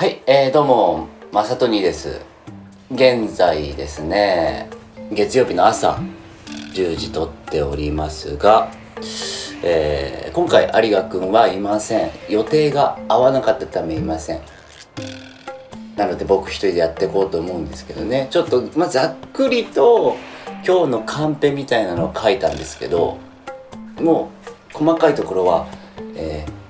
[0.00, 2.22] はい、えー、どうも、まさとにです。
[2.90, 4.70] 現在ですね、
[5.12, 6.00] 月曜日の朝、
[6.72, 8.70] 10時撮っておりますが、
[9.62, 12.10] えー今回有賀くんはいません。
[12.30, 14.40] 予定が合わなかったためいません。
[15.96, 20.16] なので僕一人でやっていこうと思うんですけどね、ちょっと、まあ、ざっくりと
[20.66, 23.18] 今日のカンペみたいなのを書いたんですけど、
[24.00, 24.30] も
[24.72, 25.66] う細かいところは、
[26.16, 26.60] えー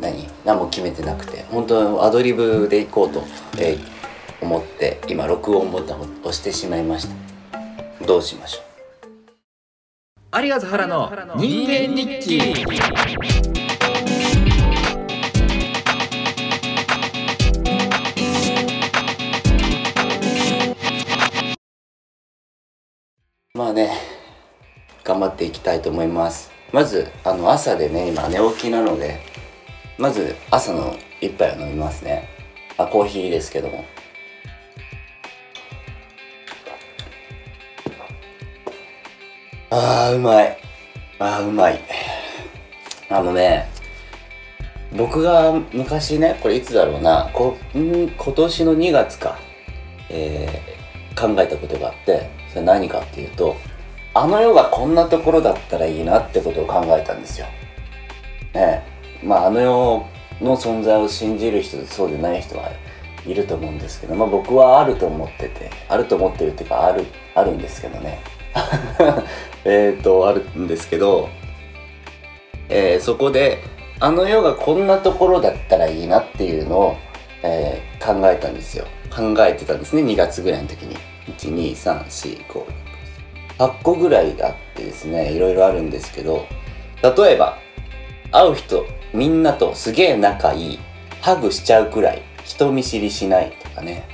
[0.00, 0.26] 何？
[0.46, 3.24] 何も決めてなくて本当アドリブでいこうと、
[3.58, 3.96] えー
[4.38, 7.14] 思って今録音ボタンを押してしまいました。
[8.04, 8.62] どうしましょ
[10.38, 12.38] 有賀原の人間日記。
[23.54, 23.90] うまあね
[25.02, 26.50] 頑張っていきたいと思います。
[26.72, 29.20] まずあの朝でね今寝起きなので
[29.96, 32.28] まず朝の一杯を飲みますね。
[32.76, 33.84] あコーヒーですけども。
[39.70, 40.58] あーうまい。
[41.18, 41.80] あーうまい。
[43.08, 43.68] あのね
[44.96, 47.30] 僕が昔ねこれいつだろうな。
[47.32, 49.38] こん今年の2月か。
[50.10, 50.76] えー
[51.16, 53.56] 考えたことがあってそれ何かっていうと
[54.12, 57.46] あの世がこんなところだったらいいなってことを考えたんですよ。
[58.54, 58.84] ね
[59.24, 60.06] まああの世
[60.40, 62.70] の存在を信じる人とそうでない人は
[63.26, 68.20] いると思うんですけど、まあ、僕はあると思っててあると思ってるっていうかあるあるんですけどね。
[69.64, 71.28] えっとあるんですけど、
[72.68, 73.62] えーそこで
[73.98, 76.96] あの世がこんなところだったらいいなっていうのを、
[77.42, 78.84] えー考えたんですよ。
[79.10, 80.02] 考えてたんですね。
[80.02, 80.96] 2月ぐらいの時に。
[81.38, 86.46] 1234568個ぐらいあってですねいろいろあるんですけど
[87.02, 87.58] 例えば
[88.32, 90.78] 会う人みんなとすげえ仲いい
[91.22, 94.04] ハグしちゃうくらい人見知りしないとかね。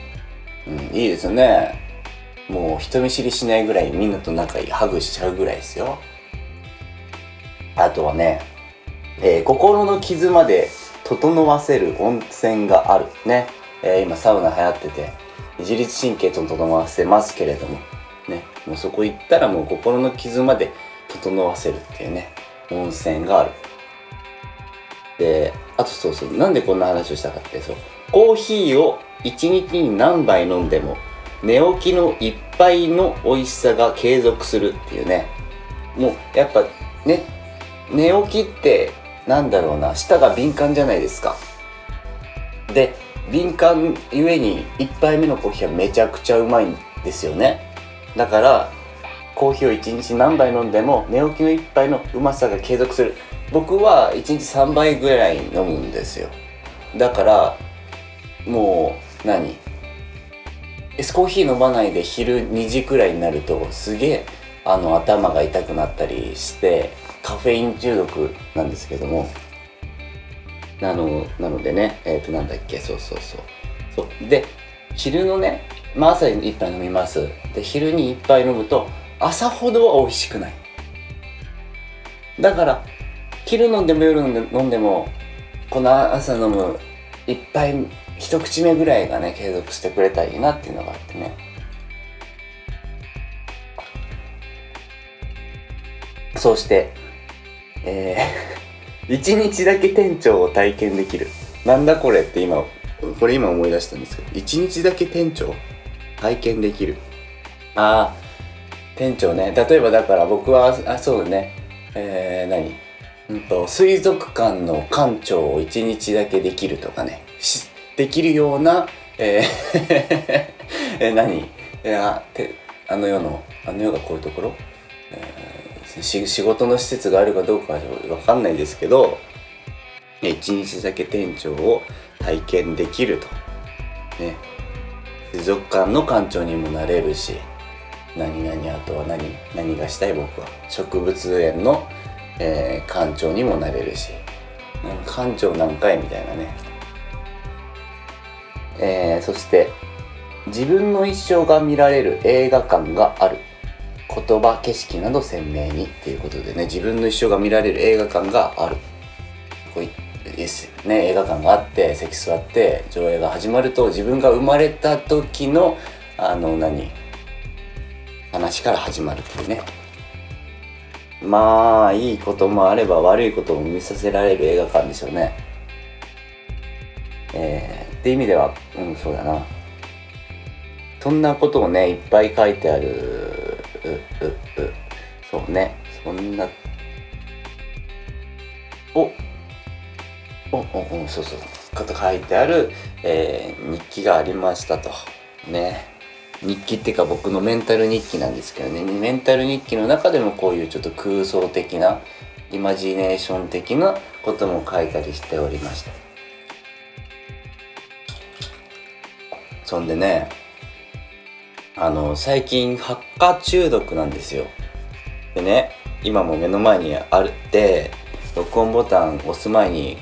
[0.64, 1.74] うんいいですよね。
[2.48, 5.98] もう人見知りしないぐらいみんなと仲いいハグしちゃうぐらいですよ。
[7.74, 8.42] あとはね、
[9.20, 10.68] えー心の傷まで
[11.02, 13.48] 整わせる温泉があるね、
[13.82, 15.12] えー今サウナ流行ってて
[15.58, 17.78] 自律神経と整わせますけれども
[18.28, 18.44] ね。
[18.68, 20.70] もうそこ行ったらもう心の傷まで
[21.08, 22.32] 整わせるっていうね
[22.70, 23.50] 温泉がある。
[25.22, 27.76] であとそうそうなんでこんな話をしたかってそう。
[28.10, 30.96] コーヒーを1日に何杯飲んでも
[31.42, 35.28] 寝起きの一杯の美味しさが継続するっていうね。
[35.96, 36.64] もうやっぱ
[37.06, 37.22] ね
[37.90, 38.90] 寝起きって
[39.26, 41.36] なんだろうな舌が敏感じゃないですか。
[42.74, 42.94] で
[43.30, 47.60] 敏感ゆえに1杯目のコーヒーはめちゃくちゃうまいんですよね。
[48.16, 48.72] だから
[49.34, 53.14] コーヒーを1日何杯飲んでも寝起きの1杯のうまさが継続する。
[53.52, 56.28] 僕は1日3杯ぐらい飲むんですよ。
[56.96, 57.58] だから
[58.46, 59.56] もう何？
[60.98, 64.26] エスコーヒー飲まないで昼2時くらいになるとすげえ
[64.64, 66.92] あの頭が痛くなったりして
[67.22, 69.28] カフェイン中毒なんですけども。
[70.80, 72.80] なのなのでねえっ、となんだっけ？
[72.80, 73.40] そうそうそう。
[73.94, 74.28] そう。
[74.28, 74.44] で
[74.96, 75.62] 昼のね、
[75.94, 77.28] まあ、朝に一杯飲みます。
[77.54, 78.88] で昼に一杯飲むと
[79.20, 80.52] 朝ほどは美味しくない。
[82.40, 82.84] だから
[83.52, 85.06] 昼飲んでも夜飲んでも
[85.68, 86.78] この朝飲む
[87.26, 87.86] 一杯
[88.18, 91.36] 一口目ぐらいがね継続してくれたらいいなっていうのがあってね。
[96.34, 96.94] そうして
[97.84, 101.28] えー、 一日だけ店長を体験できる。
[101.66, 102.64] なんだこれって今
[103.20, 105.54] これ今思い出したんですけど一日だけ店長
[106.22, 106.96] 体験できる。
[107.74, 108.16] ああ
[108.96, 109.52] 店長ね。
[109.54, 111.54] 例えばだから僕はあそうね。
[111.94, 112.81] えー、何？
[113.32, 117.24] うんと水族館の館長を一日だけできるとかね
[117.96, 120.52] できるようなえー
[121.00, 121.38] え何？
[121.38, 121.44] い
[121.82, 122.54] やて
[122.88, 124.54] あの世のあの世がこういうところ、
[125.10, 125.52] えー
[126.00, 129.18] 仕事の施設があるかどうかは分かんないですけど
[130.22, 131.82] 一日だけ店長を
[132.18, 133.26] 体験できると。
[134.24, 134.36] ね
[135.32, 137.34] 水族館の館長にもなれるし
[138.16, 140.46] 何々あとは何何がしたい僕は？
[140.70, 141.86] 植物園の、
[142.42, 144.10] えー館長にもなれるし
[144.84, 146.54] なんか館長何回みたいなね。
[148.80, 149.70] えーそして
[150.48, 153.38] 自分の一生が見られる映画館がある。
[154.14, 158.76] 言葉景色など鮮明にっていうことでね自分の一生が見られる映画館がある。
[159.72, 159.88] こうい
[160.36, 161.10] ですね。
[161.10, 165.78] 映画館があって席座って上映が始まると自分が生まれた時の
[166.18, 166.90] あの何？
[168.32, 169.81] 話から始まるっていうね。
[171.24, 175.32] まあいいこともあれば悪いことも見させられる映画館でしょうね。
[177.34, 179.44] えー、って意味ではうんそうだな。
[181.00, 184.72] そんなことをねいっぱい書いてあるううう
[185.30, 185.74] そうね。
[186.04, 186.48] そんな。
[188.94, 189.10] お
[190.52, 191.38] おおおそうそう。
[191.74, 192.70] こと書いてある、
[193.02, 194.90] えー、日記がありましたと。
[195.48, 195.91] ね。
[196.42, 198.82] 日記っていうか僕のメンタル日記なんですけどね。
[198.84, 202.00] メンタル日記の中でもこういうちょっと空想的な
[202.50, 205.92] イマジネーション的なことも書いたりしておりました。
[209.64, 210.28] そんでね
[211.76, 214.46] あの最近発火中毒なんですよ。
[215.34, 215.70] でね
[216.02, 217.92] 今も目の前にあるって
[218.34, 219.96] 録音ボタン押す前に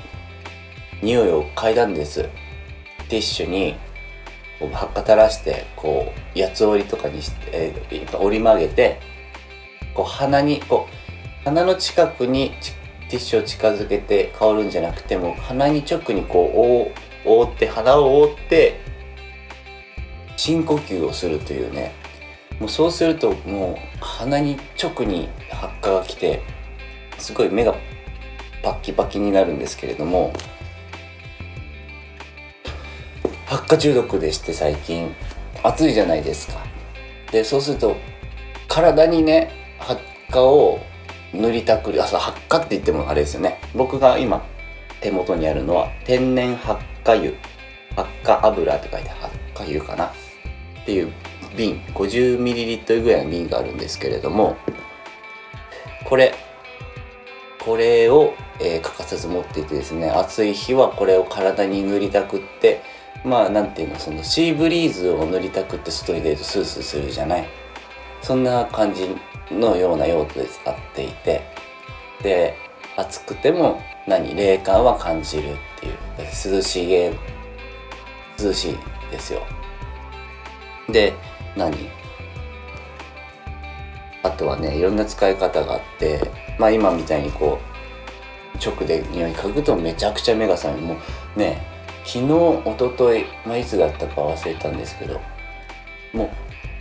[1.03, 2.23] 匂いを嗅いだんです。
[3.09, 3.75] ティッシュに。
[4.69, 8.99] 発火垂らしてこう八つ折りとかにして、えー、折り曲げて
[9.93, 12.51] こう鼻にこう鼻の近くに
[13.09, 16.91] ティッシュを近づけて香るんじゃなくても鼻に直にこ
[17.25, 18.79] う覆って鼻を覆って
[20.37, 21.93] 深呼吸をするというね。
[22.59, 26.43] もうそうするともう鼻に直に発火が来て
[27.17, 27.73] すごい目が
[28.61, 30.31] パッキパキになるんですけれども
[33.51, 35.13] 発火中毒でして最近
[35.61, 36.63] 暑いじゃないですか。
[37.33, 37.97] でそうすると
[38.69, 40.79] 体にね発火を
[41.33, 43.59] 塗りたくるあそう発火って言ってもあれですよね。
[43.75, 44.41] 僕が今
[45.01, 47.33] 手元にあるのは天然発火油。
[47.93, 50.05] 発火油って書いて発火油かな。
[50.05, 50.11] っ
[50.85, 51.11] ていう
[51.57, 51.81] 瓶。
[51.93, 54.55] 50ml ぐらいの瓶があるんですけれども
[56.05, 56.33] これ
[57.59, 62.81] これを、えー、欠かさず持っていてですね暑い日はこれを体に塗りたくって
[63.23, 67.47] まあなんていうのそのシーブリーズを塗りたくって外に出るとスースーするじゃない。
[68.21, 69.15] そんな感じ
[69.51, 71.41] のような用途で使っていて。
[72.23, 72.55] で
[72.97, 75.97] 暑くても何冷感は感じるっていう。
[76.55, 77.11] 涼しげ
[78.39, 78.77] 涼しい
[79.11, 79.41] ですよ。
[80.89, 81.13] で
[81.55, 81.89] 何？
[84.23, 86.29] あとはねいろんな使い方があって。
[86.59, 87.59] まあ今みたいにこ
[88.53, 90.87] う直で匂い嗅ぐとめちゃくちゃ目が覚める。
[90.87, 90.97] も
[91.35, 91.65] うね
[92.03, 95.21] 昨日一昨日まあいつだったか忘れたんですけど
[96.13, 96.31] も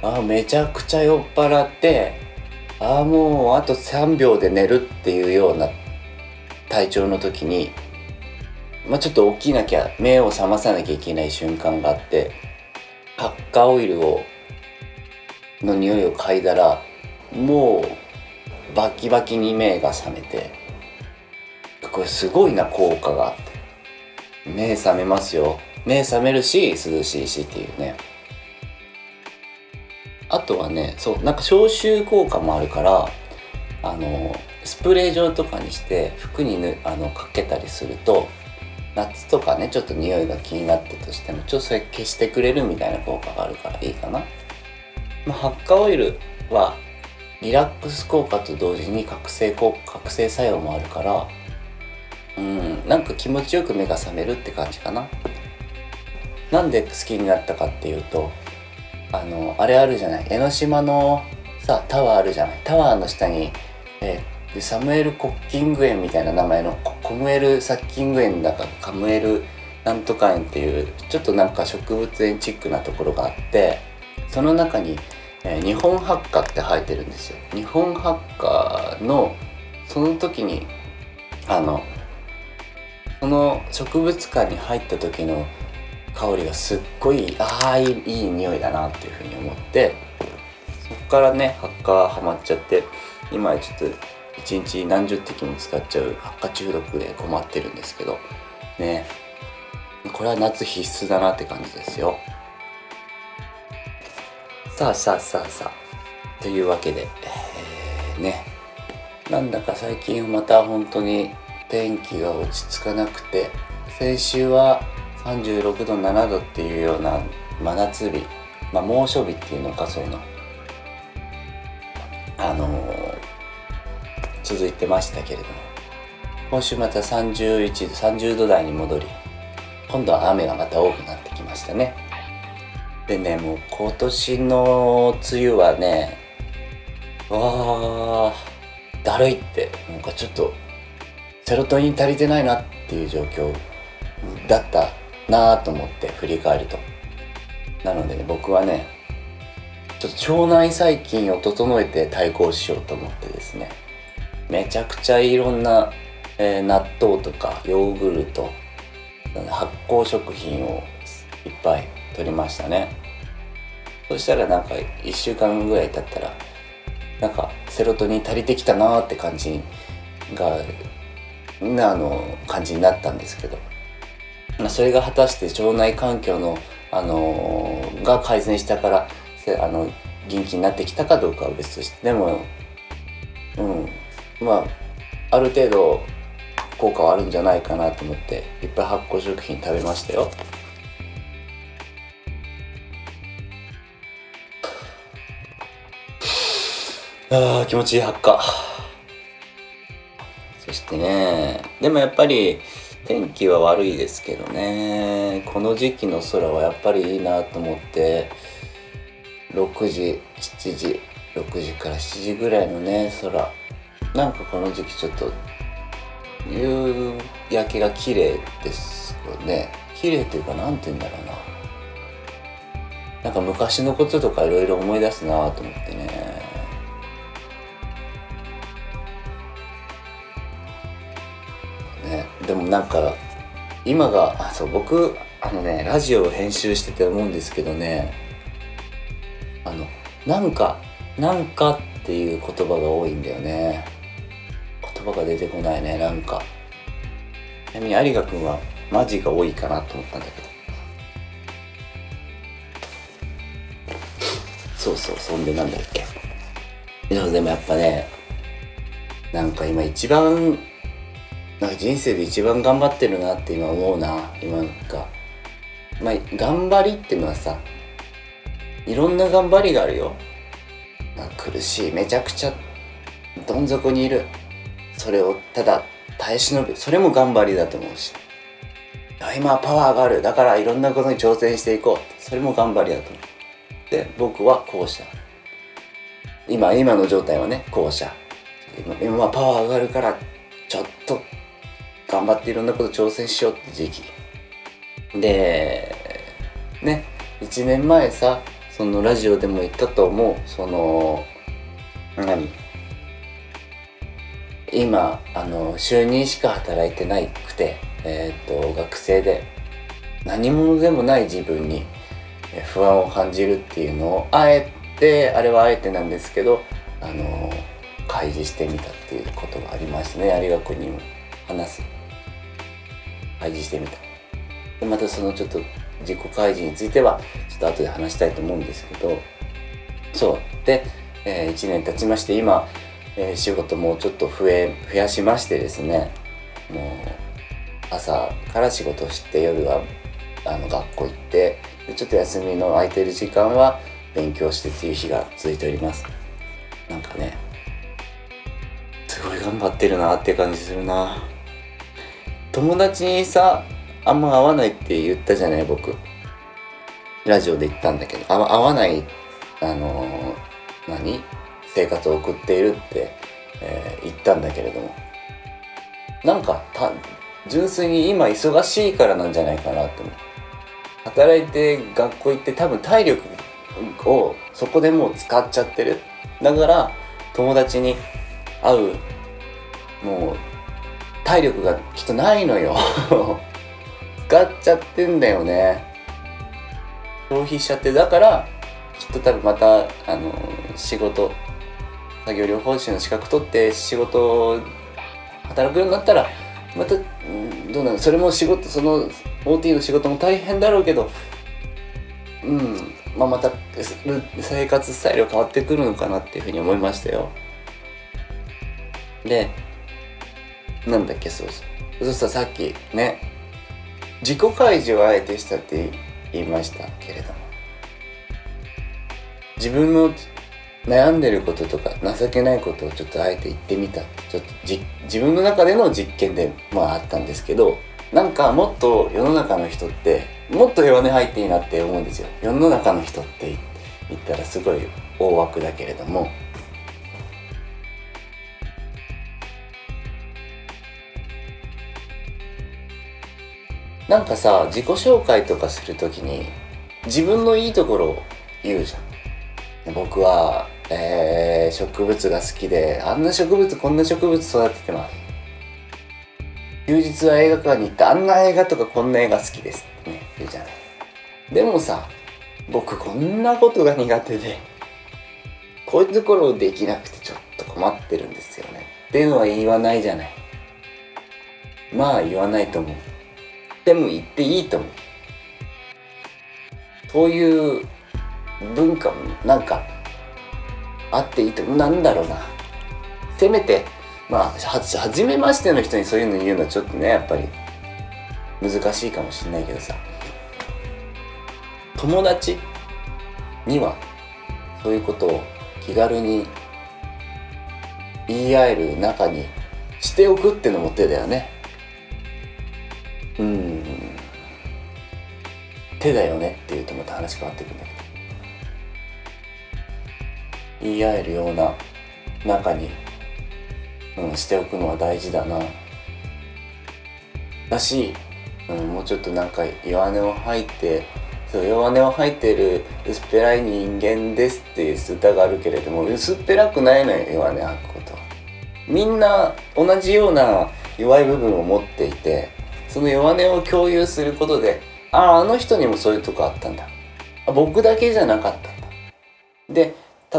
[0.03, 2.21] うあめちゃくちゃ酔っ払って
[2.79, 5.69] ああもうあと3秒で寝るっていうような
[6.69, 7.71] 体調の時に
[8.89, 12.33] まあちょっと起きなきゃ目を覚まさなきゃいけない瞬間があって
[13.17, 14.23] 発火オイルを
[15.61, 16.83] の匂いを嗅いだら
[17.33, 20.51] もうバキバキに目が覚めて
[21.93, 23.29] これすごいな効果が。
[23.29, 23.50] あって
[24.47, 25.59] 目覚めますよ。
[25.85, 27.97] 目覚めるし涼しいしっていうね。
[30.29, 33.09] あとはねそうなんか消臭効果もあるから
[33.83, 34.35] あの
[34.65, 38.29] スプレー状とかにして服にぬあのかけたりすると
[38.95, 44.21] 夏とかねちょっと匂いが気になったとしてもちょっとそれ消してくれるみたいな効果があるからいいかな、
[45.27, 46.19] まあ、発火オイル
[46.51, 46.77] は
[47.43, 51.27] リラックス効果と同時に覚醒効覚醒作用もあるから
[52.41, 55.07] うんなんか気持ちよく目が覚めるって感じかな。
[56.51, 58.33] なんで好きになったかっていうと
[59.13, 60.27] あのあれあるじゃない？
[60.31, 61.23] 江ノ島の
[61.61, 62.61] さタワーあるじゃない？
[62.65, 63.53] タワーの下に、
[64.01, 69.45] えー、サムエル・コッキング園みたいな名前のコムエル・サッキング園だかカムエル
[69.85, 73.79] なんとか園っていうちょっとなんか植物園チックなところがあって
[74.29, 74.99] その中に、
[75.45, 77.37] えー、日本ハッカって生えてるんですよ。
[77.53, 79.37] 日本ハッカの
[79.87, 80.67] その時に
[81.47, 81.83] あの
[83.21, 85.47] その植物館に入った時の
[86.15, 89.95] 香りがすっごいああいいいい匂いだなっていうふうに思って
[90.89, 92.83] そこからね発火はまっちゃって
[93.31, 93.85] 今ちょっと
[94.39, 98.19] 一日何十滴も使っちゃう発火中毒で困ってるんですけど
[98.79, 99.05] ね。
[100.13, 102.17] これは夏必須だなって感じですよ。
[104.71, 106.43] さあさあさあさあ。
[106.43, 107.07] というわけで、
[108.17, 108.45] えー、ね。
[109.31, 111.31] なんだか最近また本当に
[111.71, 113.51] 天気が落ち着かなくて
[113.99, 114.83] 先週は
[115.25, 117.21] 36度7度っていうような
[117.63, 118.27] 真夏日、
[118.73, 120.21] まあ、猛暑日っていうのかそういうの
[122.39, 123.19] あのー、
[124.43, 125.49] 続いてましたけれども
[126.51, 129.07] 今週また31度30度台に戻り
[129.89, 131.95] 今度は雨がまた多くなってきましたね。
[133.07, 136.17] でねもう今年の梅雨はね
[137.29, 138.33] わあ
[139.03, 140.55] だるいってなんかちょっと
[141.51, 143.53] セロトニン足りてないなっていう状況
[144.47, 144.91] だった
[145.29, 146.79] なぁと思って振り返ると。
[147.83, 148.87] なのでね僕はね
[149.99, 153.69] ちょっと腸内細菌を整えて対抗しようと思ってですね
[154.49, 155.93] めちゃくちゃいろんな、
[156.39, 158.49] えー、納豆とかヨーグルト
[159.51, 160.85] 発酵食品を
[161.45, 162.95] いっぱい取りましたね。
[164.07, 166.33] そしたらなんか1週間ぐらい経ったら
[167.21, 169.61] なんかセロトニン足りてきたなーって感じ
[170.37, 170.57] が
[171.61, 173.59] なあの感じになったんですけど、
[174.59, 176.59] まあ、それが果たして腸内環境の、
[176.91, 179.09] あのーが改善したから
[179.61, 179.91] あの
[180.29, 182.05] 元気になってきたかどうかは別として。
[182.05, 182.41] でも
[183.59, 183.89] うん。
[184.41, 184.65] ま
[185.31, 186.01] あある程度
[186.79, 190.31] 効果はあるんじゃないかなと思っていっぱい発酵食品食べましたよ。
[197.31, 198.70] あー気持ちいい発火。
[200.73, 201.63] してね。
[201.81, 202.61] でもやっぱり
[203.07, 205.43] 天気は悪いですけどね。
[205.47, 208.31] この時期の空はやっぱりいいなと思って
[209.53, 211.01] 6時7時
[211.35, 213.53] 6時から7時ぐらいのね空。
[214.15, 215.33] なんかこの時期ちょっと
[216.49, 217.13] 夕
[217.51, 219.73] 焼けが綺麗ですよね。
[219.95, 221.33] 綺麗っていうかなんて言うんだろうな。
[223.25, 226.20] なんか昔のこととかいろいろ思い出すなと思ってね。
[232.71, 233.15] なんか
[233.85, 238.13] 今があそう僕あのねラジオを編集してて思うんですけどね
[239.65, 239.87] あの
[240.25, 240.81] なんか
[241.19, 243.85] なんかっていう言葉が多いんだよね。
[244.83, 246.43] 言葉が出てこないねなんか。
[247.71, 248.59] ちなみに有賀君は
[248.91, 250.49] マジが多いかなと思ったんだけど。
[254.77, 256.05] そうそうそんでなんだっけ。
[257.15, 258.09] でもでもやっぱね
[259.33, 260.59] なんか今一番
[261.61, 265.07] なんか人生で一番頑張ってるなって今思うな今なんか。
[266.03, 267.59] まあ頑張りっていうのはさ
[268.87, 270.15] いろんな頑張りがあるよ、
[271.15, 272.55] まあ、苦しいめちゃくちゃ
[273.47, 274.25] どん底にいる。
[274.97, 275.83] それをただ
[276.19, 278.13] 耐え忍ぶそれも頑張りだと思うし。
[279.37, 280.23] 今はパワーがある。
[280.23, 282.23] だからいろんなことに挑戦していこう。
[282.23, 283.91] それも頑張りだと思う。
[283.91, 285.05] で僕は後者。
[286.49, 288.11] 今今の状態はね後者。
[288.79, 290.19] 今今はパワー上がるから
[290.69, 291.21] ちょっと
[292.11, 294.03] 頑張っていろんなこと挑戦しようって時期。
[295.21, 295.95] で
[296.83, 297.05] ね
[297.41, 298.41] 1年前さ
[298.71, 301.25] そのラジオでも言ったと思うその
[302.17, 302.49] 何？
[304.73, 309.45] 今あの週2しか働いてないくて、えー、と学生で
[310.25, 311.85] 何者でもない自分に
[312.73, 316.63] 不安を感じるっていうのをあえてあれはあえてなんですけど
[317.01, 317.51] あの
[318.07, 320.99] 開示してみたっていうことがありましたね有賀君にも
[321.49, 322.00] 話す。
[323.41, 323.97] 開示してみた。
[324.79, 325.61] でまたそのちょっと
[326.01, 329.19] 自己開示についてはちょっと後で話したいと思うんですけど。
[330.13, 330.67] そう。
[330.67, 330.85] で、
[331.25, 332.69] えー1年経ちまして今、
[333.17, 336.11] えー仕事もちょっと増え増やしましてですね。
[336.71, 339.83] もう朝から仕事して夜は
[340.45, 341.59] あの学校行って
[341.97, 343.81] ちょっと休みの空いてる時間は
[344.15, 346.05] 勉強してっていう日が続いております。
[346.89, 347.37] なんかね
[349.09, 351.23] すごい頑張ってるなって感じするな。
[352.53, 353.65] 友達にさ
[354.05, 355.95] あんま会わないって言ったじゃない僕。
[357.27, 358.25] ラジオで言ったんだけど。
[358.29, 359.05] あ会わない
[359.61, 361.23] あのー何？
[361.75, 363.13] 生活を送っているって、
[363.61, 364.95] えー言ったんだけれども。
[366.25, 366.91] なんかた
[367.47, 370.15] 純粋に今忙しいからなんじゃないかなって思う。
[371.05, 373.23] 働いて学校行って多分体力
[374.07, 376.01] をそこでもう使っちゃってる。
[376.43, 376.91] だから
[377.35, 377.97] 友達に
[378.63, 378.97] 会う
[380.03, 380.37] もう
[381.25, 382.77] 体力がきっとないのよ。
[384.29, 385.85] 使っちゃってんだよね。
[387.29, 388.47] 消費しちゃってだから
[388.99, 390.33] きっと多分またあの
[390.77, 391.33] 仕事
[392.25, 394.61] 作業療法士の資格取って仕事
[395.49, 396.27] 働くようになったら
[396.77, 396.95] また
[397.73, 397.99] どうなの？
[397.99, 399.09] それも仕事その
[399.45, 401.09] OT の仕事も大変だろうけど
[402.45, 402.95] うん。
[403.17, 403.51] まあまた
[404.41, 407.29] 生活スタイルが変わってくるのかなっていうふうに思いましたよ。
[409.25, 409.51] で
[410.87, 411.63] なんだっけそうそ
[412.01, 412.05] う。
[412.05, 413.21] そうしたらさっきね
[414.21, 415.91] 自己開示をあえてしたって
[416.33, 417.41] 言いましたけれども。
[419.57, 420.11] 自分の
[420.87, 424.01] 悩んでることとか情けないことをちょっとあえて言ってみた。
[424.31, 427.79] ちょっとじ自分の中での実験でまああったんですけど
[428.13, 432.29] なんかもっと世の中の人ってもっと弱音入っていいなって思うんですよ。
[432.43, 433.57] 世の中の人って
[434.09, 434.79] 言ったらすごい
[435.19, 436.29] 大枠だけれども。
[444.11, 446.49] なんかさ自己紹介とかするときに
[447.07, 448.23] 自分のいいところを
[448.61, 449.95] 言うじゃん。
[449.95, 455.15] 僕は、えー植物が好きであんな植物こんな植物育ててます。
[456.89, 459.87] 休日は映画館に行ってあんな映画とかこんな映画好きです。
[460.01, 460.71] ってね言うじゃない。
[461.53, 462.09] でもさ
[462.69, 464.59] 僕こんなことが苦手で
[465.87, 468.87] こういうところできなくてちょっと困ってるんですよね。
[469.09, 470.31] っていうのは言わないじゃない。
[471.95, 473.10] まあ言わないと思う。
[473.85, 474.89] でも言っていいと思う。
[477.13, 477.87] そういう
[478.75, 479.83] 文化もなんか
[481.11, 481.77] あっていいと思う。
[481.77, 482.37] なんだろうな。
[483.39, 483.85] せめて
[484.29, 487.49] まあは初めましての人にそういうの言うのはちょっとねやっぱり
[488.63, 489.95] 難しいかもしれないけどさ。
[491.97, 492.59] 友達
[493.67, 493.95] には
[494.83, 495.43] そういうことを
[495.83, 496.47] 気軽に
[498.27, 499.45] 言い合える中に
[500.01, 501.51] しておくってのも手だよね。
[503.39, 503.70] うん。
[506.01, 508.01] 手だよねっていうとまた話変わってくるんだけど。
[510.83, 511.75] 言い合えるような
[512.45, 512.89] 中に、
[514.17, 515.61] うん、しておくのは大事だな。
[517.69, 518.15] だし、
[518.69, 521.07] うん、もうちょっとなんか弱音を吐いて
[521.53, 528.19] そう弱音を吐いてる薄っぺらい人間ですっていう歌があるけれども薄っぺらくないのよ弱音吐くこと。
[528.89, 532.49] みんな同じような弱い部分を持っていて
[532.89, 534.81] その弱音を共有することで
[535.13, 536.87] あああの人にもそういうとこあったんだ。
[537.47, 538.89] 僕だけじゃなかったんだ。
[539.69, 539.95] で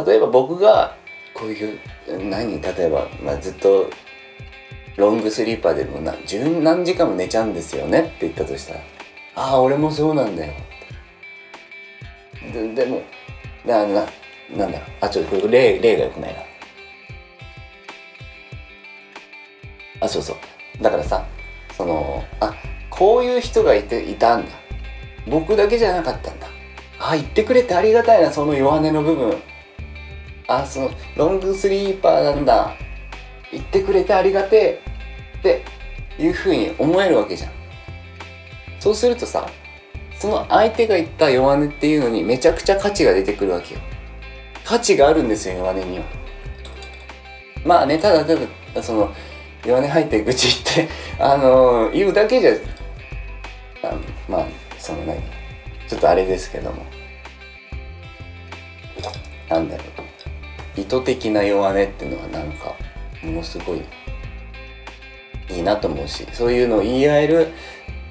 [0.05, 0.95] 例えば僕が
[1.33, 1.79] こういう
[2.29, 3.89] 何例えば、まあ、ずっと
[4.97, 8.01] ロングスリーパーでもな十何時間も寝ちゃうんですよね？
[8.01, 8.79] って言ったとしたら
[9.35, 10.53] 「ああ俺もそうなんだよ」
[12.53, 13.01] ででも
[13.65, 14.05] なな
[14.55, 14.89] なんだろう。
[15.01, 16.39] あちょっとこれ例例がよくないな。
[20.01, 20.83] あそうそう。
[20.83, 21.25] だからさ
[21.77, 22.53] そのあ
[22.89, 24.51] こういう人がいていたんだ。
[25.27, 26.47] 僕だけじゃなかったんだ。
[26.99, 29.37] あ言ってくれてありがたいなその弱音の部分。
[30.47, 32.73] あそのロングスリーパーなんだ。
[33.51, 34.91] 言ってくれてありがてえ。
[35.39, 35.63] って
[36.19, 37.51] いうふうに思えるわけじゃん。
[38.79, 39.47] そうするとさ
[40.17, 43.81] その相手が言った弱音っていうのにめちゃくちゃ価値が出てくるわけよ。
[44.63, 46.05] 価値があるんですよ弱音には。
[47.65, 49.13] まあねただただその
[49.65, 52.51] 弱音入って愚痴言ってあの、言うだけじゃ
[53.83, 54.47] あのまあ
[54.81, 55.21] その何？
[55.87, 56.83] ちょっとあれですけども。
[59.49, 59.87] なんだろう。
[60.79, 62.73] 意図的な弱音っていうのはなんか
[63.21, 63.81] ものすごい
[65.49, 67.47] いいなと思うしそういうのを言い合える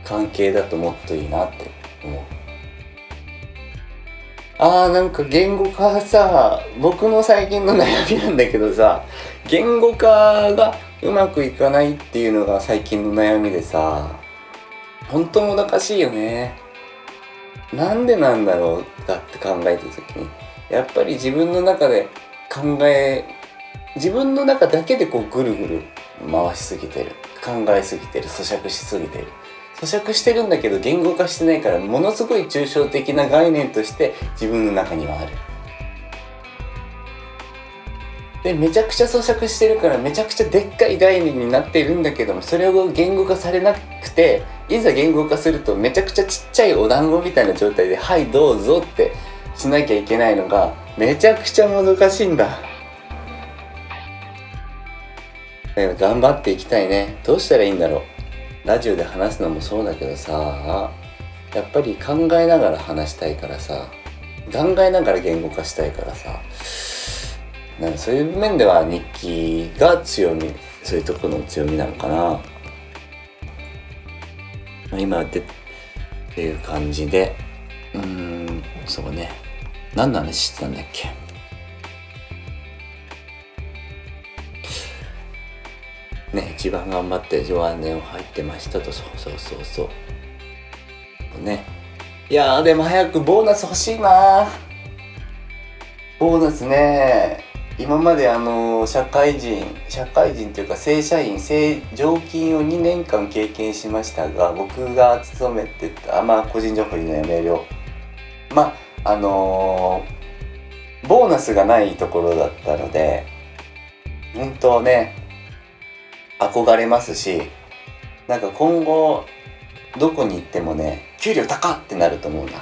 [0.05, 1.71] 関係だともっといいなって
[2.05, 2.21] 思う。
[4.59, 9.03] あーなんか言語化さ僕の最近の悩みなんだけどさ
[9.49, 14.20] 言語化がうまくいかないっていうのが最近の悩みでさ。
[15.11, 16.57] 本当もどかしいよね。
[17.73, 20.29] なんでなんだろうかって考えた時に。
[20.71, 22.09] やっぱり自分の中で
[22.49, 23.25] 考え
[23.97, 25.83] 自分の中だけでこうぐるぐる
[26.31, 27.13] 回しすぎてる。
[27.45, 28.27] 考えすぎてる。
[28.27, 29.27] 咀嚼しすぎてる。
[29.81, 35.33] 咀嚼してるんだけど言語化してないからものすごい抽象的な概念として自分の中にはある。
[38.43, 49.13] でめちゃくちゃ咀嚼してるからめちゃくちゃでっかい概念になってるんだけどもそれを言語化されなくていざ言語化するとめちゃくちゃちっちゃいお団子みたいな状態で「はいどうぞ」って
[49.55, 52.59] しなきゃいけないのがめちゃくちゃ難しいんだ。
[55.77, 57.17] 頑張っていきたいね。
[57.25, 58.21] どうしたらいいんだろう。
[58.65, 60.91] ラジオで話すのもそうだけどさ
[61.55, 63.89] やっぱり考えながら話したいからさ
[64.53, 66.41] 考えながら言語化したいからさ
[67.81, 72.41] なんそういう面では日記が強みそういうところの強みなのかな、ま
[74.93, 75.43] あ、今でっ
[76.35, 77.35] ていう感じで
[77.95, 79.31] うんそうね。
[79.95, 81.09] 何の話してたんだっけ？
[86.33, 89.91] ね一番頑張って弱音を入ってましたとそうそうそうそ
[91.41, 91.43] う。
[91.43, 91.65] ね。
[92.29, 94.47] いやでも早くボーナス欲しいな
[96.21, 97.50] ボーナスね
[97.81, 107.65] 今まであの社会人社会人というか正社員正常勤を2年間経験しましたが僕が勤めてたまあ個人情報言うのやめるよ。
[108.55, 110.05] まああの、
[111.09, 113.25] ボーナスがないところだったので
[114.35, 115.15] 本当ね
[116.39, 117.49] 憧れますし
[118.29, 119.25] なんか今後
[119.99, 122.53] どこに行ってもね給料高ってなると思うな。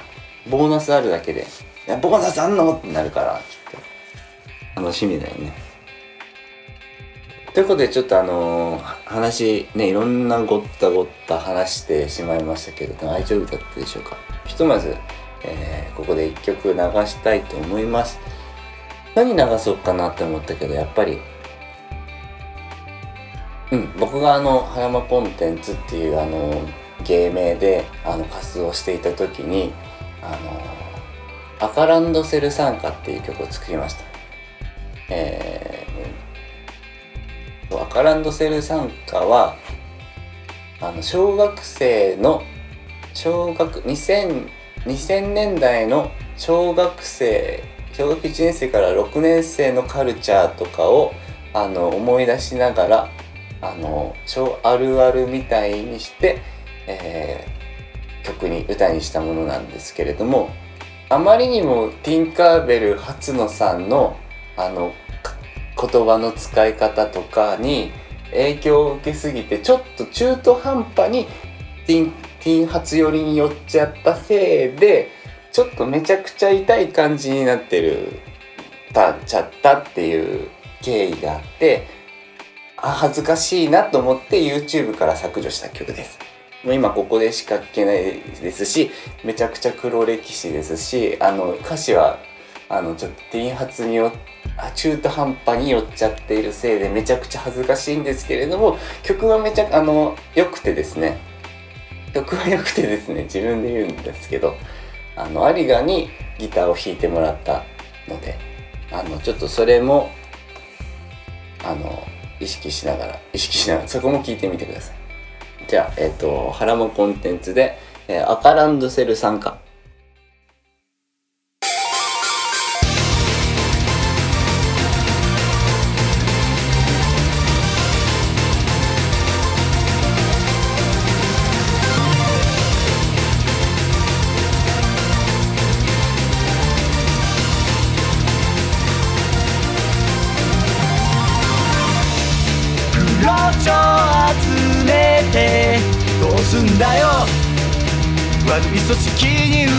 [0.48, 1.44] ボーナスあるだけで
[1.88, 3.87] 「いやボーナスあんの?」ってなるからきっと。
[4.78, 5.52] 楽しみだよね。
[7.54, 14.16] ということでちょっとあのー、話ねいろんなごったごった話してしまいましたけれど大丈夫だったでしょうか？
[14.46, 14.94] ひとまず、
[15.42, 18.20] えー、ここで一曲流したいと思います。
[19.14, 21.18] 何流そうかなって思ったけどやっぱり
[23.70, 26.62] うん、僕があの「葉山コンテンツ」っていうあの
[27.04, 29.72] 芸名であの活動していた時に
[30.22, 30.30] あ
[31.60, 34.17] のアカランドセル参加っていう曲を作りました。
[35.08, 39.56] えー、アカランドセル参加は
[40.80, 42.42] あの小学生の
[43.14, 44.48] 小学2000
[44.84, 51.12] 2000年代の小学生小学1年生から6年生のカルチャーとかを
[51.52, 53.08] あの思い出しながら
[53.60, 56.40] あの超あるあるみたいにして、
[56.86, 60.50] えー、曲に歌にしたものなんですけれども
[61.08, 64.16] あまりにもティンカーベル初野さんの
[64.58, 64.92] あの
[65.80, 67.92] 言葉の使い方とかに
[68.30, 71.26] 影響を受けすぎてちょっと中途半端に
[71.86, 75.10] ティンティン初寄りに寄っちゃったせいで
[75.52, 78.20] ちょっとめちゃくちゃ痛い感じになってる
[78.92, 80.48] たっちゃったっていう
[80.82, 81.86] 経緯があって
[82.76, 86.18] あ恥ずかしいなと思って YouTube から削除した曲です。
[86.64, 88.90] もう今ここでしか聞けないですし
[89.24, 92.18] めちゃくちゃ黒歴史ですしあの歌詞は
[92.68, 94.12] あのちょっとティン発によ
[94.74, 101.18] 中途半端に寄っちゃっているせいでめちゃくちゃ恥ずかしいんですけれども曲はめちゃあの良くてですね。
[102.14, 104.54] 曲は良くてですね自分で言うんですけど
[105.14, 107.64] あの有賀にギターを弾いてもらった
[108.08, 108.38] ので
[108.90, 110.10] あのちょっとそれも
[111.64, 112.02] あの
[112.40, 114.96] 意識しながら意識しながらそこも聞いてみてください。
[115.68, 117.78] じゃあえっ、ー、とハラモコンテンツで、
[118.08, 119.58] えー、アカランドセル参加。
[146.78, 147.26] んだよ。
[148.46, 149.72] 悪い組織に売る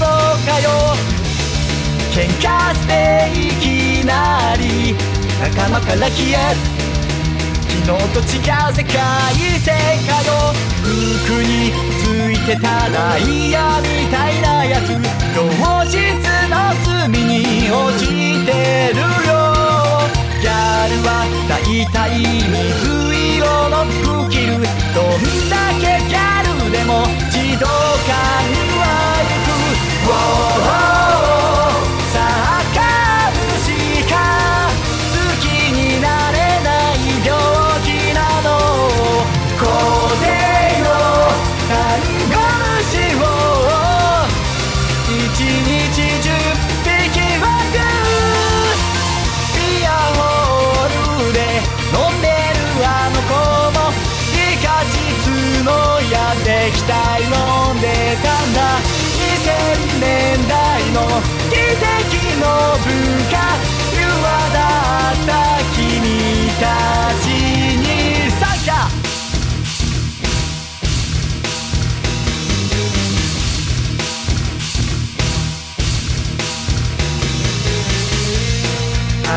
[0.00, 0.06] の
[0.48, 0.96] かよ。
[2.12, 4.96] 喧嘩していきなり。
[5.38, 6.56] 仲間から消え
[7.68, 8.96] 昨日と違う世界
[9.60, 9.76] 線
[10.08, 10.54] かよ。
[10.82, 14.88] 服についてたダイヤみたいなやつ。
[15.34, 15.40] 同
[15.84, 15.98] 質
[16.48, 18.06] の罪に落ち
[18.46, 18.50] て
[18.94, 19.36] るよ。
[20.40, 21.08] ギャルは
[21.48, 21.52] 大
[21.92, 24.79] 体水色の服着る。
[24.94, 25.04] どん
[25.48, 27.70] だけギャルでも自動感
[28.78, 28.84] は
[29.22, 31.09] 行く、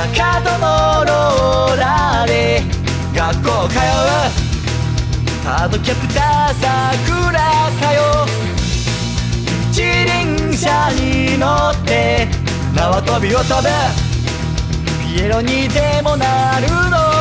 [0.06, 2.62] 赤とのローラーで
[3.16, 3.80] 学校通う。
[5.46, 7.32] ハードキャプター桜
[7.80, 8.26] かよ。
[9.72, 12.43] 一輪車に乗って
[12.76, 13.70] 縄跳びを飛べ。
[15.16, 17.13] ピエロにでもなるの。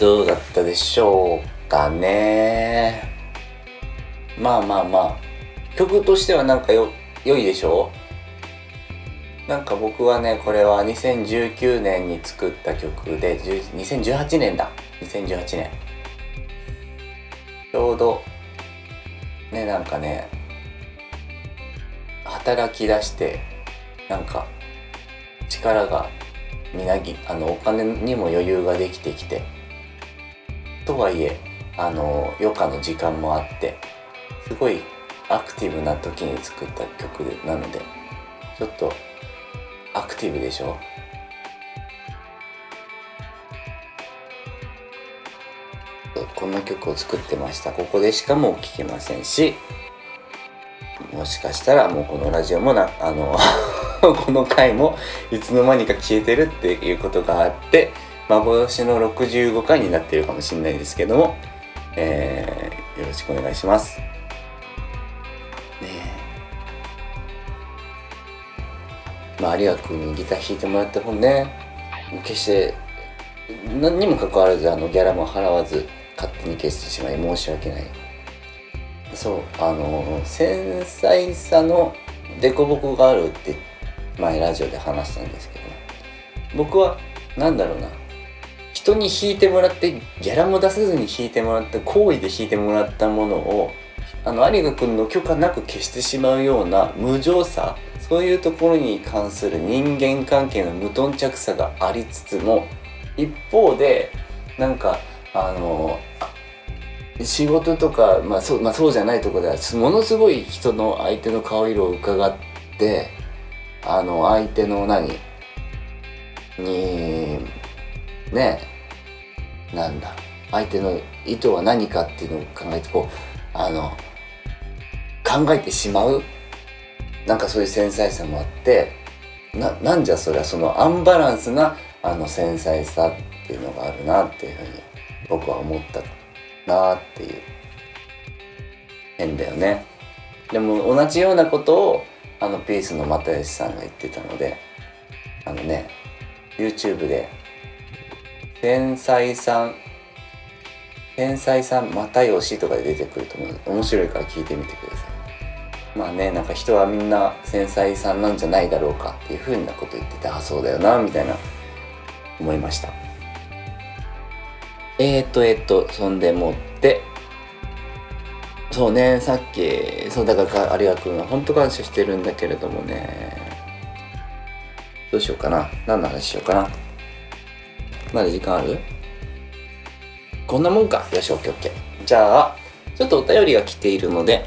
[0.00, 3.02] どうだったでしょうかね。
[4.38, 6.90] まあまあまあ曲としてはなんかよ
[7.22, 7.90] 良いでしょ
[9.46, 9.50] う？
[9.50, 14.70] なんか僕はねこれは2019年に作った曲で2018年だ。
[15.02, 15.70] 2018年。
[17.70, 18.22] ちょうど
[19.52, 20.28] ねなんかね
[22.24, 23.40] 働き出して
[24.08, 24.46] なんか
[25.50, 26.08] 力が
[26.72, 29.59] みなぎあのお金にも余裕ができてきて。
[30.84, 31.38] とはいえ
[31.76, 33.78] あの余暇の時間もあって
[34.46, 34.80] すごい
[35.28, 37.80] アクティブな時に作った曲なので
[38.58, 38.92] ちょっと
[39.94, 40.76] アクティブでしょ？
[46.34, 47.70] こんな曲を作ってました。
[47.72, 49.54] ここでしかもう聴けませんし
[51.12, 53.36] もしかしたらもうこのラジオもなあの
[54.00, 54.98] この回も
[55.30, 57.92] いつの間にか消えてるっていうことがあって
[58.30, 61.36] 幻の65回になっているかもしれないですけども、
[61.96, 63.98] えーよろしくお願いします。
[63.98, 64.06] ね
[69.38, 69.42] え。
[69.42, 71.50] まあ有賀君にギター弾いてもらった本ね
[72.22, 72.74] 決して
[73.80, 77.84] 何にもかかわらずあのギャラも払わず勝手に消してしまい申し訳ない。
[79.14, 81.94] そうあの繊細さの
[82.40, 83.56] 凸凹があるって
[84.18, 85.64] 前ラジオで話したんですけど
[86.54, 86.98] 僕は
[87.36, 87.88] 何だろうな。
[88.80, 93.70] 人に弾いてもらってギャラも出さずに弾いてもらった好意で弾いてもらったものを
[94.24, 102.66] あの有賀君の許可なく消してしまうような無情さそういうところに関する人間関係の無頓着さがありつつも
[103.18, 104.12] 一方で
[104.58, 104.98] なんか
[105.34, 105.98] あの
[107.22, 112.34] 仕事とか、まあそうまあ、そうじゃないとこではものすごい人の相手の顔色を伺っ
[112.78, 113.10] て
[113.84, 115.18] あの相手の何？
[116.58, 117.44] に
[118.32, 118.69] ね
[119.74, 120.14] なんだ。
[120.50, 123.96] 相手の意図は何かっていうのを考えてこうあの
[125.24, 126.22] 考えてしまう。
[127.26, 128.92] なんかそういう繊細さもあって
[129.54, 134.68] ななんじゃそれはそのアンバランスなあの繊細さっていうのがあるなっていうふうに
[135.28, 136.00] 僕は思った
[136.66, 137.42] なっていう。
[139.20, 139.84] 変だよね。
[140.50, 142.04] でも同じようなことを
[142.40, 144.56] あのピースの又吉さんが言ってたので
[145.44, 145.88] あのね
[146.56, 147.28] YouTube で
[148.60, 149.74] 「繊細さん
[151.16, 153.48] 繊細さん又吉」とかで出てくると思う。
[153.48, 155.98] ので面白いから聞いてみてください。
[155.98, 161.34] まあねなんか人はみんな繊細さんなんじゃないだろうかっていうふうなこと言っててあそうだよなみたいな
[162.38, 162.88] 思いました。
[164.98, 167.00] えー、っとえー、っとそんでもって
[168.70, 173.36] そうねさっきそうだから有賀君は本当感謝してるんだけれどもね。
[175.10, 175.68] どうしようかな。
[175.86, 176.70] 何の話しようかな。
[178.12, 178.78] まだ時間ある？
[180.46, 181.06] こんなもんか。
[181.12, 181.70] よし OKOK
[182.04, 182.56] じゃあ
[182.96, 184.44] ちょっとお便りが来ているので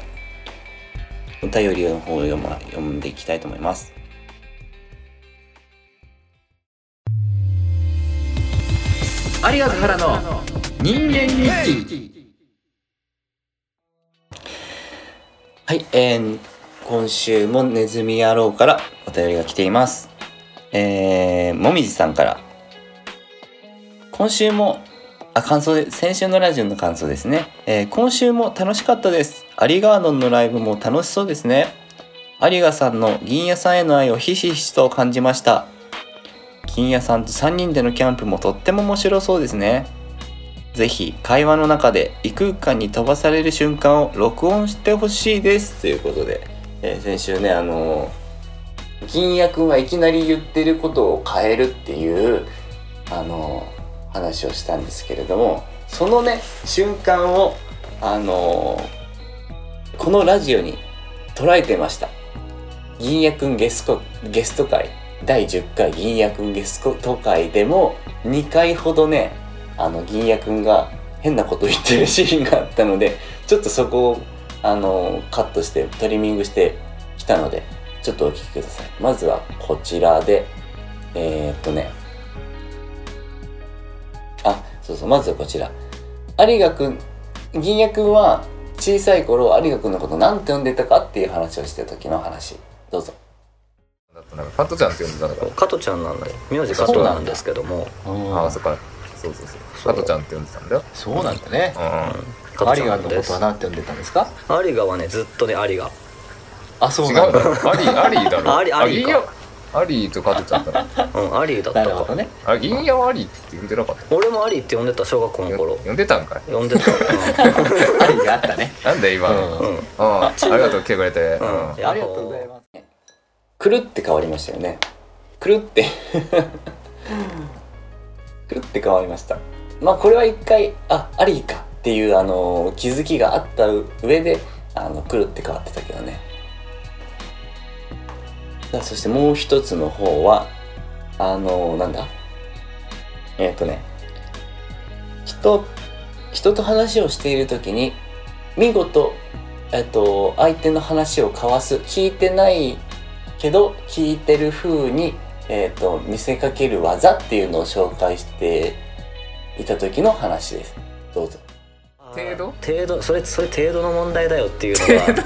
[1.42, 3.92] お便りの方を読,、ま、読んでいきたいと思います。
[9.52, 10.42] 有賀原の
[10.80, 12.34] 人間日記。
[15.66, 16.38] はい、えー、
[16.86, 20.10] 今週もネズミ野郎からお便りが来ています。
[20.72, 22.43] えー、もみじさんから。
[24.16, 24.78] 今週も、
[25.34, 27.48] あ、感想で、先週のラジオの感想ですね。
[27.66, 29.44] えー今週も楽しかったです。
[29.56, 31.66] アリガーノンのライブも楽しそうですね。
[32.40, 35.66] 有賀さんの銀屋さんへの愛をひしひしと感じました。
[36.66, 39.84] 金屋さんと3人でのキャンプもとっても面白そうですね。
[40.74, 46.46] ぜひ会話の中で異空間に飛ばされる瞬間を録音してほしいですということで、
[46.82, 52.46] えー先週ねあのー銀也くんはいきなり言ってることを変えるっていう
[53.10, 53.66] あの
[54.14, 57.54] 話をしたんですけれどもそのね瞬間を
[58.00, 59.04] あのー
[59.96, 60.76] このラジオに
[61.36, 62.08] 捉えてました。
[62.98, 64.90] 銀也くんゲストゲスト会
[65.24, 69.32] 第10回銀也くんゲスト会でも2回ほどね
[69.76, 74.22] あの銀也くんが変なこと言ってるシーンがあったのでちょっとそこを
[74.62, 76.76] あのカットしてトリミングして
[77.16, 77.62] きたので
[78.02, 78.86] ちょっとお聞きください。
[79.00, 80.46] まずはこちらで
[81.14, 81.90] えー、っとね
[84.84, 85.70] そうそうまずはこちら。
[86.38, 86.98] 有賀くん
[87.54, 88.44] 銀也くんは
[88.76, 92.56] 小さい頃有賀くんのことなんて呼んでたかっていう話をした時の話。
[92.90, 93.12] どうぞ。
[94.14, 96.32] だったなんかカトちゃんって呼んでたのか加トちゃんなんだよ。
[96.50, 97.88] 名字加トなんですけども。
[98.06, 98.76] ああそっか。
[99.16, 99.94] そうそうそう。
[99.94, 100.82] 加トちゃんって呼んでたんだよ。
[100.92, 101.74] そうなんだね。
[102.54, 104.28] う加ト有賀のことは何て呼んでたんですか？
[104.64, 105.90] 有賀はねずっとね有賀
[106.80, 107.38] あそううなんだ。
[107.38, 108.56] だろアリアリーだろ。
[108.56, 109.22] アリアリーか銀や
[109.74, 111.86] アリーと加トちゃんだなうんアリーだったか。
[111.86, 112.28] なるほどね。
[112.44, 115.76] あ銀山アリーって呼んでなかった俺もアリーって呼んでた小学校の頃。
[115.76, 116.52] 呼んでたんかい。
[116.52, 116.82] 呼んでた。
[118.04, 118.72] ありがあったね。
[118.84, 119.58] なんで今の？
[119.58, 119.68] うん。
[119.68, 119.76] うん。
[119.76, 121.20] うんありがとう来てくれて。
[121.40, 121.72] うん。
[121.72, 121.86] うん。
[121.86, 122.62] ありがとうございます。
[123.58, 124.78] くるって変わりましたよね。
[125.40, 125.84] くるって。
[128.48, 129.38] くるって変わりました。
[129.80, 133.66] まあこれは一回あアリーかっていうあの気づきがあった
[134.02, 134.38] 上で
[134.74, 136.18] あのくるって変わってたけどね
[138.74, 140.48] さあそしてもう一つの方は
[141.20, 142.08] あのなんだ？
[143.38, 143.80] えっ、とね
[145.24, 145.64] 人
[146.32, 147.92] 人と話をしている時に
[148.56, 149.12] 見事
[149.72, 152.76] えっと、相手の話を交わす聞いてない
[153.38, 155.14] けど聞いてる風に、
[155.48, 158.74] えっと、見せかける技っていうのを紹介して
[159.58, 160.74] いた時の話です。
[161.14, 161.38] どうぞ。
[161.98, 162.54] 程度？
[162.64, 164.76] 程度それそれ程度の問題だよっていう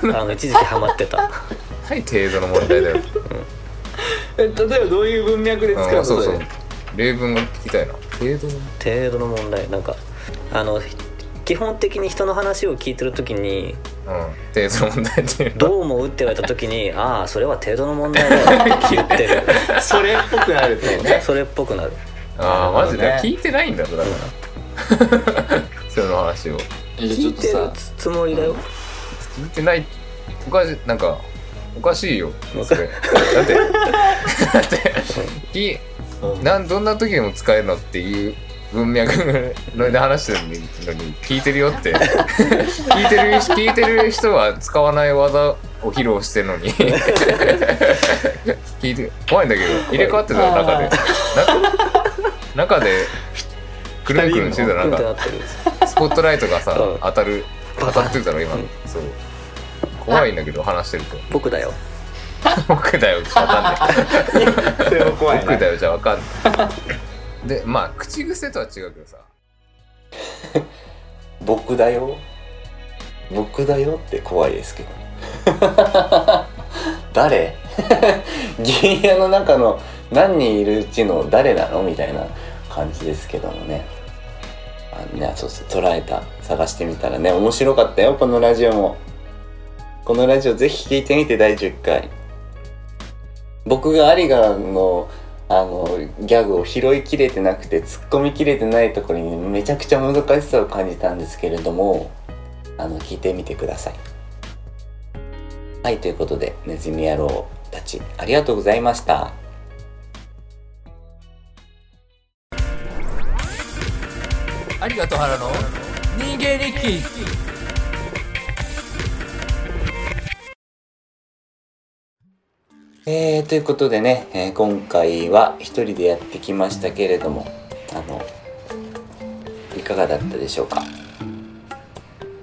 [0.06, 1.30] のがあの一時期ハマってた。
[1.88, 2.96] はい程度の問題だよ
[4.38, 6.40] え例えばどういう文脈でうんそうそう。
[6.96, 7.94] 例文が聞きたいな。
[8.18, 9.68] 程度の程度の問題。
[9.68, 9.96] なんか
[10.52, 10.80] あの
[11.44, 13.74] 基本的に人の話を聞いてる時に
[14.06, 14.14] うん。
[14.54, 16.06] 程度の問題っていうのどう思う？
[16.06, 18.74] って言われた時にああそれは程度の問題だよ。
[18.76, 19.42] って言ってる。
[19.82, 20.86] それっぽくなると。
[20.86, 21.92] ねそれっぽくなる。
[22.38, 25.62] ああマジでね聞いてないんだぞだから。
[25.90, 26.58] その話を。
[26.96, 28.54] 聞いてるつもりだよ。
[29.36, 29.84] 聞いてない。
[30.46, 31.18] おかしいなんか
[31.78, 32.32] おかしいよ。
[32.64, 32.88] それ。
[32.88, 33.54] だって。
[33.54, 34.92] だって
[35.52, 35.78] き
[36.42, 38.34] なんどんな時でも使えるのっていう
[38.72, 40.38] 文脈ので話してる
[40.96, 41.94] のに聞いてるよって。
[41.94, 45.56] 聞いてる聞いてる人は使わない技を
[45.92, 46.72] 披露してるのに。
[48.80, 50.90] 聞いて怖いんだけど入れ替わってたよ中で。
[52.56, 53.06] な中で
[54.04, 55.16] くるんくるんしてたらなんか
[55.86, 56.98] スポットライトがさ、うん。
[57.00, 57.44] 当たる
[57.78, 59.02] 当たってたの今そう
[60.08, 61.16] 怖いんだけど話してると。
[61.30, 61.72] 僕だよ。
[62.66, 63.18] 僕だよ。
[63.18, 66.22] わかんないそれも怖い僕だよじゃわかんな
[67.44, 67.48] い。
[67.48, 69.16] でまあ口癖とは違うけどさ。
[71.44, 72.16] 僕だよ。
[73.30, 74.88] 僕だよって怖いですけど。
[77.12, 77.56] 誰？
[78.58, 79.78] 銀屋の中の
[80.10, 82.22] 何人いるうちの誰なのみたいな
[82.70, 83.84] 感じですけどもね。
[84.92, 86.22] あのねそうそう捉えた。
[86.42, 88.96] 探してみたらね面白かったよこのラジオも
[90.08, 92.08] このラジオぜひ聞いてみて第10回。
[93.66, 95.10] 僕が有賀の
[95.50, 95.86] あの
[96.20, 102.10] ギャグを拾いきれてなくて突っ込みきれてないところにめちゃくちゃ難しさを感じたんですけれども
[102.78, 103.94] あの聞いてみてください。
[105.82, 109.30] はいということでネズミ野郎たちありがとうございました。
[114.88, 115.50] 有賀とう原の
[116.16, 117.37] 人間日記
[123.10, 127.46] えー、ということでね、えー今回は一人でやってきましたけれども
[127.92, 128.20] あの
[129.74, 130.82] いかがだったでしょうか？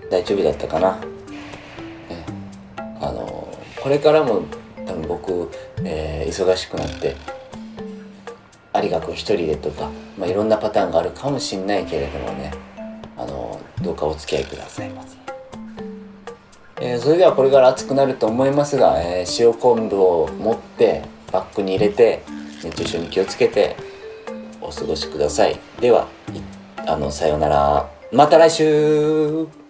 [0.10, 1.06] 大丈夫だったかな、ね
[3.00, 3.48] あの
[3.80, 4.42] これからも
[4.88, 5.52] 多分僕、
[5.84, 7.16] えー忙しくなって
[8.74, 12.52] 有賀君一人でとか、まあ、いろんなパターンがあるかもしんないけれどもね
[13.16, 15.25] あのどうかお付き合いくださいませ。
[16.82, 22.24] えーそれではこれから暑くなると思いますが、えー塩昆布を持ってバッグに入れて
[22.64, 23.76] 熱中症に気をつけて
[24.62, 25.60] お過ごしください。
[25.80, 26.08] では
[26.88, 27.90] あのさようなら。
[28.12, 29.65] また来週。